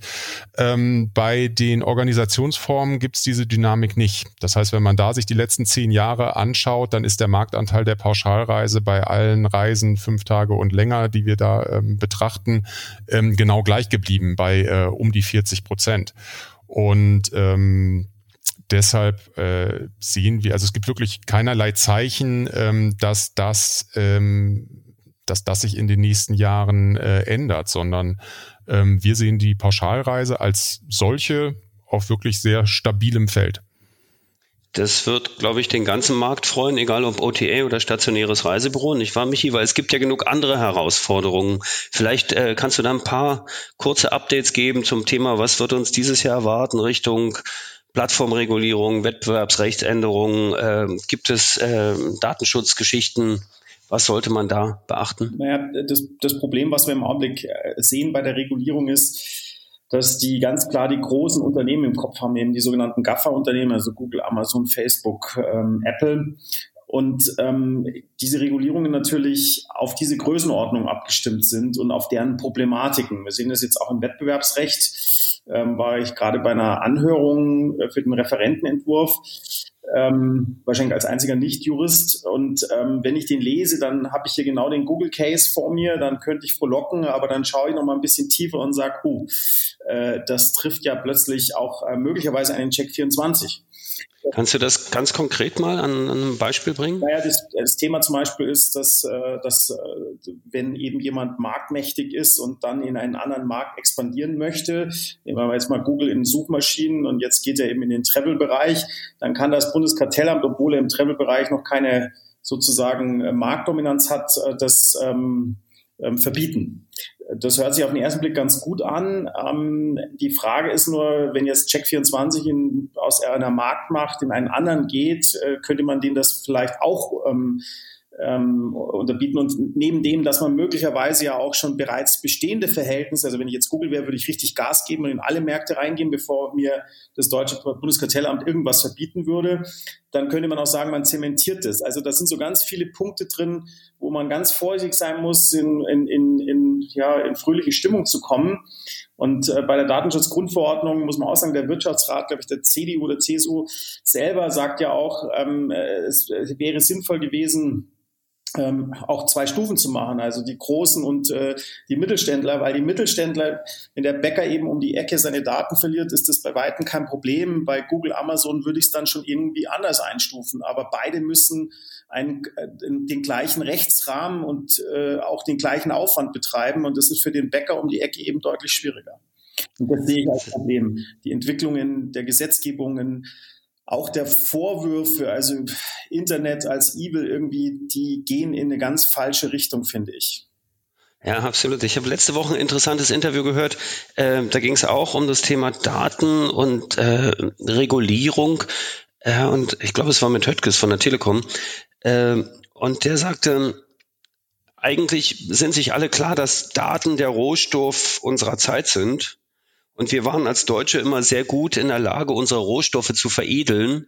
[0.58, 4.28] Ähm, bei den Organisationsformen gibt's diese Dynamik nicht.
[4.40, 7.84] Das heißt, wenn man da sich die letzten zehn Jahre anschaut, dann ist der Marktanteil
[7.84, 12.66] der Pauschalreise bei allen Reisen fünf Tage und länger, die wir da ähm, betrachten,
[13.10, 16.14] ähm, genau gleich geblieben bei äh, um die 40 Prozent.
[16.68, 18.08] Und ähm,
[18.72, 25.44] deshalb äh, sehen wir, also es gibt wirklich keinerlei Zeichen, ähm, dass das, ähm, dass
[25.44, 28.20] das sich in den nächsten Jahren äh, ändert, sondern
[28.68, 31.56] ähm, wir sehen die Pauschalreise als solche
[31.88, 33.62] auf wirklich sehr stabilem Feld.
[34.76, 38.94] Das wird, glaube ich, den ganzen Markt freuen, egal ob OTA oder stationäres Reisebüro.
[38.94, 39.54] Nicht wahr, Michi?
[39.54, 41.60] Weil es gibt ja genug andere Herausforderungen.
[41.64, 43.46] Vielleicht äh, kannst du da ein paar
[43.78, 47.38] kurze Updates geben zum Thema, was wird uns dieses Jahr erwarten Richtung
[47.96, 50.54] Plattformregulierung, Wettbewerbsrechtsänderungen?
[50.54, 53.42] Äh, gibt es äh, Datenschutzgeschichten?
[53.88, 55.34] Was sollte man da beachten?
[55.38, 60.18] Naja, das, das Problem, was wir im Augenblick äh, sehen bei der Regulierung ist, dass
[60.18, 64.22] die ganz klar die großen Unternehmen im Kopf haben, eben die sogenannten GAFA-Unternehmen, also Google,
[64.22, 66.36] Amazon, Facebook, ähm, Apple.
[66.88, 67.88] Und ähm,
[68.20, 73.24] diese Regulierungen natürlich auf diese Größenordnung abgestimmt sind und auf deren Problematiken.
[73.24, 77.90] Wir sehen das jetzt auch im Wettbewerbsrecht ähm, war ich gerade bei einer Anhörung äh,
[77.90, 79.18] für den Referentenentwurf,
[79.96, 82.26] ähm, wahrscheinlich als einziger Nicht-Jurist.
[82.26, 85.98] Und ähm, wenn ich den lese, dann habe ich hier genau den Google-Case vor mir,
[85.98, 88.96] dann könnte ich frohlocken, aber dann schaue ich noch mal ein bisschen tiefer und sage,
[89.04, 89.28] oh,
[89.88, 93.65] äh, das trifft ja plötzlich auch äh, möglicherweise einen Check 24.
[94.32, 97.00] Kannst du das ganz konkret mal an, an einem Beispiel bringen?
[97.00, 102.14] Naja, das, das Thema zum Beispiel ist, dass, äh, dass äh, wenn eben jemand marktmächtig
[102.14, 104.90] ist und dann in einen anderen Markt expandieren möchte,
[105.24, 108.84] nehmen wir jetzt mal Google in Suchmaschinen und jetzt geht er eben in den Travel-Bereich,
[109.20, 112.12] dann kann das Bundeskartellamt, obwohl er im Travel-Bereich noch keine
[112.42, 115.58] sozusagen äh, Marktdominanz hat, das ähm,
[116.00, 116.88] ähm, verbieten.
[117.40, 119.30] Das hört sich auf den ersten Blick ganz gut an.
[119.40, 124.88] Ähm, die Frage ist nur, wenn jetzt Check24 in, aus einer Marktmacht in einen anderen
[124.88, 127.62] geht, äh, könnte man denen das vielleicht auch ähm,
[128.22, 129.38] ähm, unterbieten.
[129.38, 133.54] Und neben dem, dass man möglicherweise ja auch schon bereits bestehende Verhältnisse, also wenn ich
[133.54, 136.84] jetzt Google wäre, würde ich richtig Gas geben und in alle Märkte reingehen, bevor mir
[137.16, 139.64] das deutsche Bundeskartellamt irgendwas verbieten würde,
[140.16, 141.82] dann könnte man auch sagen, man zementiert das.
[141.82, 143.68] Also da sind so ganz viele Punkte drin,
[144.00, 148.22] wo man ganz vorsichtig sein muss, in, in, in, in, ja, in fröhliche Stimmung zu
[148.22, 148.60] kommen.
[149.18, 153.04] Und äh, bei der Datenschutzgrundverordnung muss man auch sagen, der Wirtschaftsrat, glaube ich, der CDU
[153.04, 153.66] oder CSU
[154.04, 157.92] selber sagt ja auch, ähm, es wäre sinnvoll gewesen,
[158.58, 161.56] ähm, auch zwei Stufen zu machen, also die Großen und äh,
[161.90, 163.64] die Mittelständler, weil die Mittelständler,
[163.94, 167.06] wenn der Bäcker eben um die Ecke seine Daten verliert, ist das bei Weitem kein
[167.06, 167.66] Problem.
[167.66, 171.72] Bei Google, Amazon würde ich es dann schon irgendwie anders einstufen, aber beide müssen
[172.10, 177.24] einen, äh, den gleichen Rechtsrahmen und äh, auch den gleichen Aufwand betreiben und das ist
[177.24, 179.20] für den Bäcker um die Ecke eben deutlich schwieriger.
[179.80, 181.00] Und das sehe ich als Problem.
[181.24, 183.26] Die Entwicklungen der Gesetzgebungen,
[183.86, 185.56] auch der Vorwürfe, also
[186.10, 190.48] Internet als Evil irgendwie, die gehen in eine ganz falsche Richtung, finde ich.
[191.24, 191.82] Ja, absolut.
[191.84, 193.78] Ich habe letzte Woche ein interessantes Interview gehört.
[194.16, 198.64] Äh, da ging es auch um das Thema Daten und äh, Regulierung.
[199.20, 201.42] Äh, und ich glaube, es war mit Höttges von der Telekom.
[202.02, 202.44] Äh,
[202.74, 203.86] und der sagte,
[204.76, 209.40] eigentlich sind sich alle klar, dass Daten der Rohstoff unserer Zeit sind.
[209.96, 214.08] Und wir waren als Deutsche immer sehr gut in der Lage, unsere Rohstoffe zu veredeln.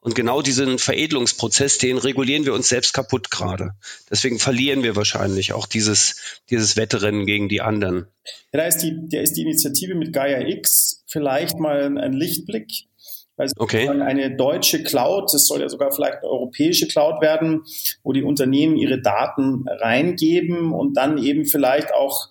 [0.00, 3.70] Und genau diesen Veredelungsprozess, den regulieren wir uns selbst kaputt gerade.
[4.10, 8.08] Deswegen verlieren wir wahrscheinlich auch dieses, dieses Wettrennen gegen die anderen.
[8.52, 12.88] Ja, da ist die, da ist die Initiative mit Gaia X vielleicht mal ein Lichtblick.
[13.36, 13.88] Also okay.
[13.88, 17.62] eine deutsche Cloud, das soll ja sogar vielleicht eine europäische Cloud werden,
[18.02, 22.28] wo die Unternehmen ihre Daten reingeben und dann eben vielleicht auch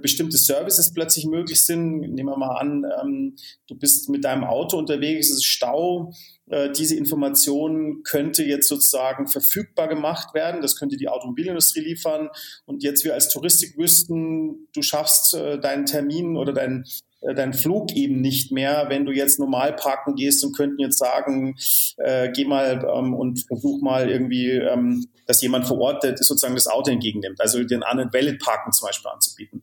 [0.00, 2.00] bestimmte Services plötzlich möglich sind.
[2.00, 3.36] Nehmen wir mal an, ähm,
[3.68, 6.12] du bist mit deinem Auto unterwegs, es ist Stau.
[6.50, 10.62] Äh, diese Information könnte jetzt sozusagen verfügbar gemacht werden.
[10.62, 12.30] Das könnte die Automobilindustrie liefern.
[12.64, 17.52] Und jetzt wir als Touristik wüssten, du schaffst äh, deinen Termin oder dein, äh, dein
[17.52, 21.56] Flug eben nicht mehr, wenn du jetzt normal parken gehst und könnten jetzt sagen,
[21.96, 26.54] äh, geh mal ähm, und versuch mal irgendwie, ähm, dass jemand vor Ort das sozusagen
[26.54, 29.62] das Auto entgegennimmt, also den anderen Valid Parken zum Beispiel anzubieten.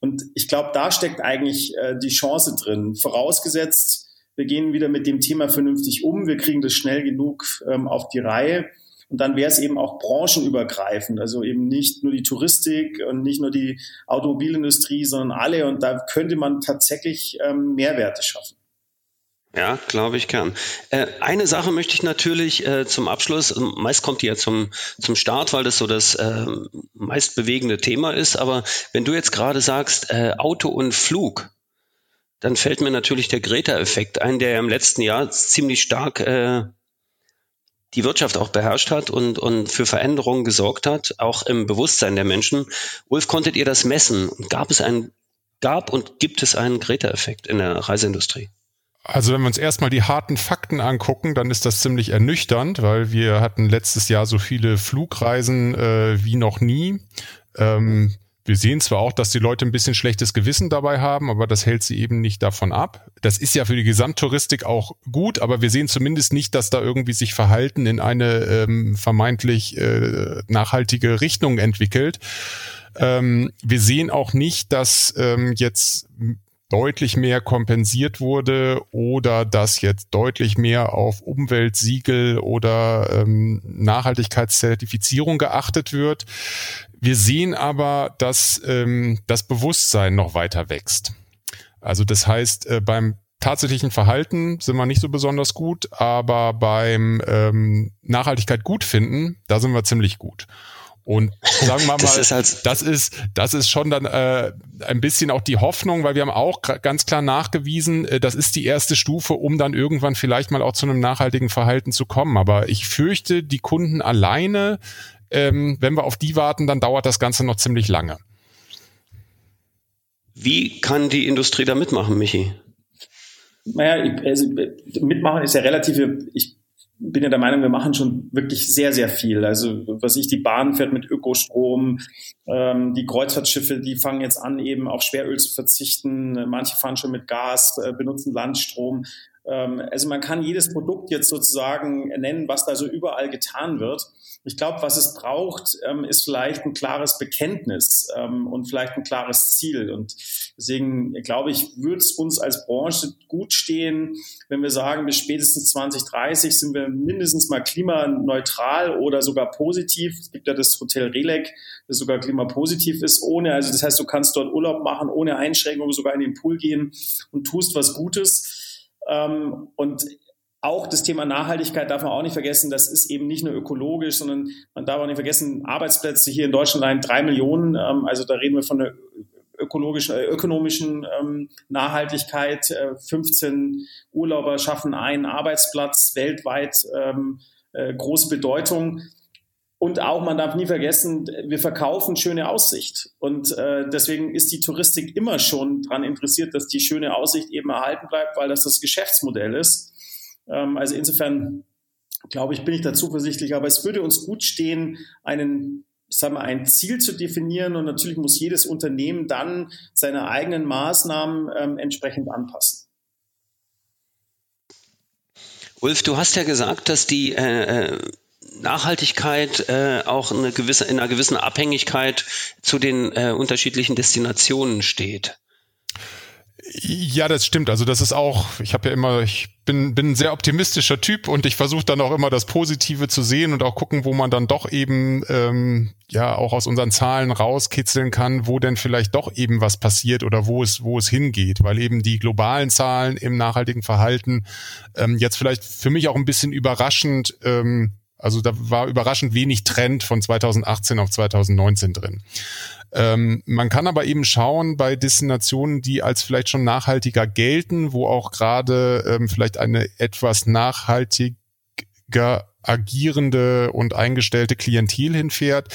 [0.00, 4.04] Und ich glaube, da steckt eigentlich äh, die Chance drin, vorausgesetzt,
[4.36, 8.08] wir gehen wieder mit dem Thema vernünftig um, wir kriegen das schnell genug ähm, auf
[8.10, 8.66] die Reihe
[9.08, 13.40] und dann wäre es eben auch branchenübergreifend, also eben nicht nur die Touristik und nicht
[13.40, 15.66] nur die Automobilindustrie, sondern alle.
[15.66, 18.56] Und da könnte man tatsächlich ähm, Mehrwerte schaffen.
[19.54, 20.54] Ja, glaube ich gern.
[20.90, 24.70] Äh, eine Sache möchte ich natürlich äh, zum Abschluss, ähm, meist kommt die ja zum,
[25.00, 26.44] zum Start, weil das so das äh,
[26.92, 31.48] meist bewegende Thema ist, aber wenn du jetzt gerade sagst, äh, Auto und Flug,
[32.40, 36.64] dann fällt mir natürlich der Greta-Effekt ein, der ja im letzten Jahr ziemlich stark äh,
[37.96, 42.24] die Wirtschaft auch beherrscht hat und, und für Veränderungen gesorgt hat, auch im Bewusstsein der
[42.24, 42.66] Menschen.
[43.08, 44.30] Wolf, konntet ihr das messen?
[44.50, 45.12] Gab es einen,
[45.60, 48.50] gab und gibt es einen Greta-Effekt in der Reiseindustrie?
[49.02, 53.12] Also wenn wir uns erstmal die harten Fakten angucken, dann ist das ziemlich ernüchternd, weil
[53.12, 57.00] wir hatten letztes Jahr so viele Flugreisen äh, wie noch nie.
[57.56, 58.14] Ähm,
[58.46, 61.66] wir sehen zwar auch, dass die Leute ein bisschen schlechtes Gewissen dabei haben, aber das
[61.66, 63.10] hält sie eben nicht davon ab.
[63.20, 66.80] Das ist ja für die Gesamttouristik auch gut, aber wir sehen zumindest nicht, dass da
[66.80, 72.18] irgendwie sich Verhalten in eine ähm, vermeintlich äh, nachhaltige Richtung entwickelt.
[72.96, 76.08] Ähm, wir sehen auch nicht, dass ähm, jetzt
[76.68, 85.92] deutlich mehr kompensiert wurde oder dass jetzt deutlich mehr auf Umweltsiegel oder ähm, Nachhaltigkeitszertifizierung geachtet
[85.92, 86.24] wird.
[87.00, 91.12] Wir sehen aber, dass ähm, das Bewusstsein noch weiter wächst.
[91.80, 97.22] Also das heißt, äh, beim tatsächlichen Verhalten sind wir nicht so besonders gut, aber beim
[97.26, 100.46] ähm, Nachhaltigkeit gut finden, da sind wir ziemlich gut.
[101.06, 104.50] Und sagen wir mal, das ist, halt das ist, das ist schon dann äh,
[104.84, 108.56] ein bisschen auch die Hoffnung, weil wir haben auch ganz klar nachgewiesen, äh, das ist
[108.56, 112.36] die erste Stufe, um dann irgendwann vielleicht mal auch zu einem nachhaltigen Verhalten zu kommen.
[112.36, 114.80] Aber ich fürchte, die Kunden alleine,
[115.30, 118.18] ähm, wenn wir auf die warten, dann dauert das Ganze noch ziemlich lange.
[120.34, 122.52] Wie kann die Industrie da mitmachen, Michi?
[123.64, 124.46] Naja, also
[125.00, 125.98] mitmachen ist ja relativ,
[126.34, 126.56] ich
[126.98, 129.44] bin ja der Meinung, wir machen schon wirklich sehr, sehr viel.
[129.44, 131.98] Also was ich, die Bahn fährt mit Ökostrom,
[132.46, 136.32] ähm, die Kreuzfahrtschiffe, die fangen jetzt an, eben auf Schweröl zu verzichten.
[136.48, 139.04] Manche fahren schon mit Gas, äh, benutzen Landstrom.
[139.48, 144.02] Ähm, also man kann jedes Produkt jetzt sozusagen nennen, was da so überall getan wird.
[144.44, 149.02] Ich glaube, was es braucht, ähm, ist vielleicht ein klares Bekenntnis ähm, und vielleicht ein
[149.02, 149.90] klares Ziel.
[149.90, 150.14] Und
[150.56, 154.14] deswegen glaube ich, würde es uns als Branche gut stehen,
[154.48, 160.16] wenn wir sagen, bis spätestens 2030 sind wir mindestens mal klimaneutral oder sogar positiv.
[160.20, 161.52] Es gibt ja das Hotel Relec,
[161.88, 165.92] das sogar klimapositiv ist, ohne, also das heißt, du kannst dort Urlaub machen, ohne Einschränkungen,
[165.92, 166.92] sogar in den Pool gehen
[167.32, 168.55] und tust was Gutes.
[169.08, 170.04] Ähm, und
[170.60, 172.70] auch das Thema Nachhaltigkeit darf man auch nicht vergessen.
[172.70, 176.52] Das ist eben nicht nur ökologisch, sondern man darf auch nicht vergessen, Arbeitsplätze hier in
[176.52, 177.74] Deutschland allein drei Millionen.
[177.76, 178.94] Ähm, also da reden wir von der
[179.58, 182.70] ökologischen, äh, ökonomischen ähm, Nachhaltigkeit.
[182.70, 187.40] Äh, 15 Urlauber schaffen einen Arbeitsplatz weltweit, ähm,
[187.72, 189.02] äh, große Bedeutung.
[189.78, 193.10] Und auch, man darf nie vergessen, wir verkaufen schöne Aussicht.
[193.18, 197.68] Und äh, deswegen ist die Touristik immer schon daran interessiert, dass die schöne Aussicht eben
[197.68, 199.92] erhalten bleibt, weil das das Geschäftsmodell ist.
[200.48, 201.64] Ähm, also insofern
[202.30, 203.54] glaube ich, bin ich da zuversichtlich.
[203.54, 208.16] Aber es würde uns gut stehen, einen sagen wir, ein Ziel zu definieren und natürlich
[208.16, 212.86] muss jedes Unternehmen dann seine eigenen Maßnahmen ähm, entsprechend anpassen.
[215.80, 217.98] Ulf, du hast ja gesagt, dass die äh, äh
[218.60, 222.24] Nachhaltigkeit äh, auch eine gewisse, in einer gewissen Abhängigkeit
[222.62, 225.38] zu den äh, unterschiedlichen Destinationen steht.
[226.72, 227.70] Ja, das stimmt.
[227.70, 231.28] Also das ist auch, ich habe ja immer, ich bin, bin ein sehr optimistischer Typ
[231.28, 234.30] und ich versuche dann auch immer das Positive zu sehen und auch gucken, wo man
[234.30, 239.32] dann doch eben ähm, ja auch aus unseren Zahlen rauskitzeln kann, wo denn vielleicht doch
[239.36, 243.36] eben was passiert oder wo es, wo es hingeht, weil eben die globalen Zahlen im
[243.36, 244.46] nachhaltigen Verhalten
[244.96, 249.64] ähm, jetzt vielleicht für mich auch ein bisschen überraschend ähm, also da war überraschend wenig
[249.64, 252.22] Trend von 2018 auf 2019 drin.
[252.92, 258.06] Ähm, man kann aber eben schauen bei Destinationen, die als vielleicht schon nachhaltiger gelten, wo
[258.06, 261.36] auch gerade ähm, vielleicht eine etwas nachhaltiger
[262.62, 265.68] agierende und eingestellte Klientel hinfährt.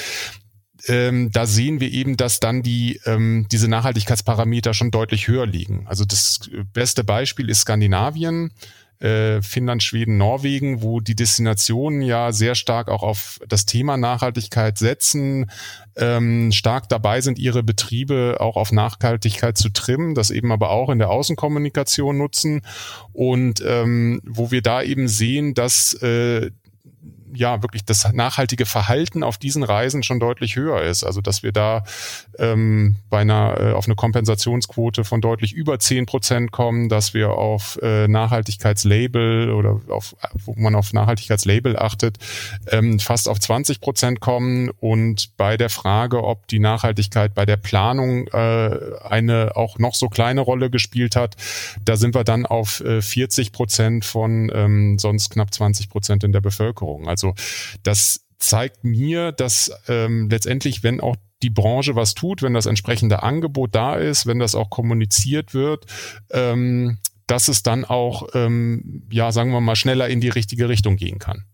[0.87, 5.85] Ähm, da sehen wir eben, dass dann die ähm, diese Nachhaltigkeitsparameter schon deutlich höher liegen.
[5.85, 8.51] Also das beste Beispiel ist Skandinavien
[9.01, 14.77] äh, Finnland, Schweden, Norwegen, wo die Destinationen ja sehr stark auch auf das Thema Nachhaltigkeit
[14.77, 15.49] setzen,
[15.95, 20.89] ähm, stark dabei sind, ihre Betriebe auch auf Nachhaltigkeit zu trimmen, das eben aber auch
[20.89, 22.61] in der Außenkommunikation nutzen.
[23.13, 26.51] Und ähm, wo wir da eben sehen, dass äh,
[27.33, 31.03] ja wirklich das nachhaltige Verhalten auf diesen Reisen schon deutlich höher ist.
[31.03, 31.83] Also dass wir da
[32.37, 37.31] ähm, bei einer äh, auf eine Kompensationsquote von deutlich über zehn Prozent kommen, dass wir
[37.31, 42.17] auf äh, Nachhaltigkeitslabel oder auf wo man auf Nachhaltigkeitslabel achtet,
[42.67, 47.57] ähm, fast auf 20 Prozent kommen und bei der Frage, ob die Nachhaltigkeit bei der
[47.57, 51.35] Planung äh, eine auch noch so kleine Rolle gespielt hat,
[51.83, 56.31] da sind wir dann auf äh, 40 Prozent von ähm, sonst knapp 20 Prozent in
[56.31, 57.07] der Bevölkerung.
[57.07, 57.20] Also
[57.83, 63.23] das zeigt mir, dass ähm, letztendlich, wenn auch die Branche was tut, wenn das entsprechende
[63.23, 65.85] Angebot da ist, wenn das auch kommuniziert wird,
[66.31, 70.97] ähm, dass es dann auch, ähm, ja, sagen wir mal, schneller in die richtige Richtung
[70.97, 71.45] gehen kann.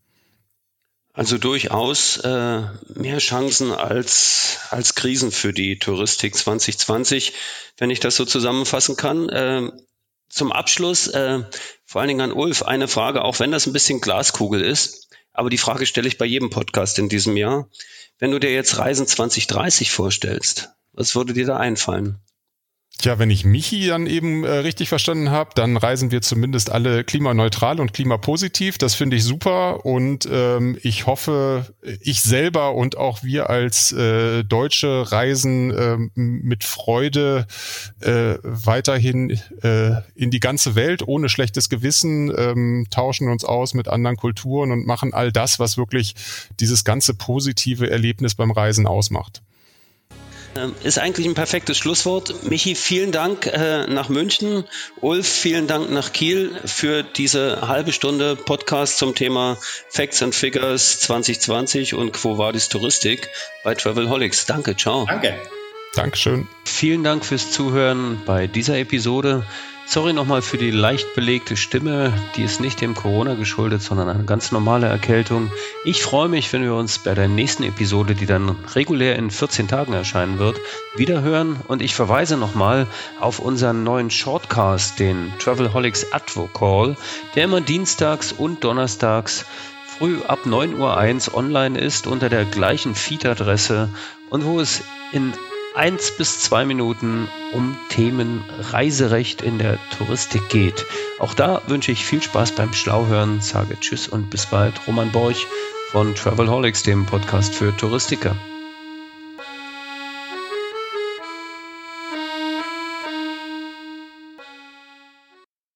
[1.13, 2.61] Also durchaus äh,
[2.93, 7.33] mehr Chancen als, als Krisen für die Touristik 2020,
[7.77, 9.27] wenn ich das so zusammenfassen kann.
[9.29, 9.71] Äh,
[10.29, 11.39] zum Abschluss, äh,
[11.85, 15.06] vor allen Dingen an Ulf, eine Frage, auch wenn das ein bisschen Glaskugel ist,
[15.37, 17.69] aber die Frage stelle ich bei jedem Podcast in diesem Jahr.
[18.17, 22.17] Wenn du dir jetzt Reisen 2030 vorstellst, was würde dir da einfallen?
[22.97, 27.03] Tja, wenn ich Michi dann eben äh, richtig verstanden habe, dann reisen wir zumindest alle
[27.03, 28.79] klimaneutral und klimapositiv.
[28.79, 31.67] Das finde ich super und ähm, ich hoffe,
[32.01, 37.45] ich selber und auch wir als äh, Deutsche reisen äh, mit Freude
[37.99, 43.87] äh, weiterhin äh, in die ganze Welt ohne schlechtes Gewissen, ähm, tauschen uns aus mit
[43.87, 46.15] anderen Kulturen und machen all das, was wirklich
[46.59, 49.43] dieses ganze positive Erlebnis beim Reisen ausmacht.
[50.57, 52.49] Ähm, ist eigentlich ein perfektes Schlusswort.
[52.49, 54.63] Michi, vielen Dank äh, nach München.
[55.01, 59.57] Ulf, vielen Dank nach Kiel für diese halbe Stunde Podcast zum Thema
[59.89, 63.29] Facts and Figures 2020 und Quo Vadis Touristik
[63.63, 64.45] bei Travelholics.
[64.45, 65.05] Danke, ciao.
[65.05, 65.39] Danke.
[65.95, 66.47] Dankeschön.
[66.63, 69.43] Vielen Dank fürs Zuhören bei dieser Episode.
[69.89, 72.13] Sorry nochmal für die leicht belegte Stimme.
[72.35, 75.49] Die ist nicht dem Corona geschuldet, sondern eine ganz normale Erkältung.
[75.85, 79.69] Ich freue mich, wenn wir uns bei der nächsten Episode, die dann regulär in 14
[79.69, 80.59] Tagen erscheinen wird,
[80.97, 81.55] wiederhören.
[81.69, 82.85] Und ich verweise nochmal
[83.21, 86.97] auf unseren neuen Shortcast, den Travelholics Advocall,
[87.35, 89.45] der immer dienstags und donnerstags
[89.97, 93.89] früh ab 9.01 Uhr online ist unter der gleichen Feed-Adresse
[94.29, 95.33] und wo es in
[95.77, 100.85] eins bis zwei Minuten um Themen Reiserecht in der Touristik geht.
[101.19, 104.87] Auch da wünsche ich viel Spaß beim Schlauhören, sage Tschüss und bis bald.
[104.87, 105.45] Roman Borch
[105.91, 108.35] von Travelholics, dem Podcast für Touristiker.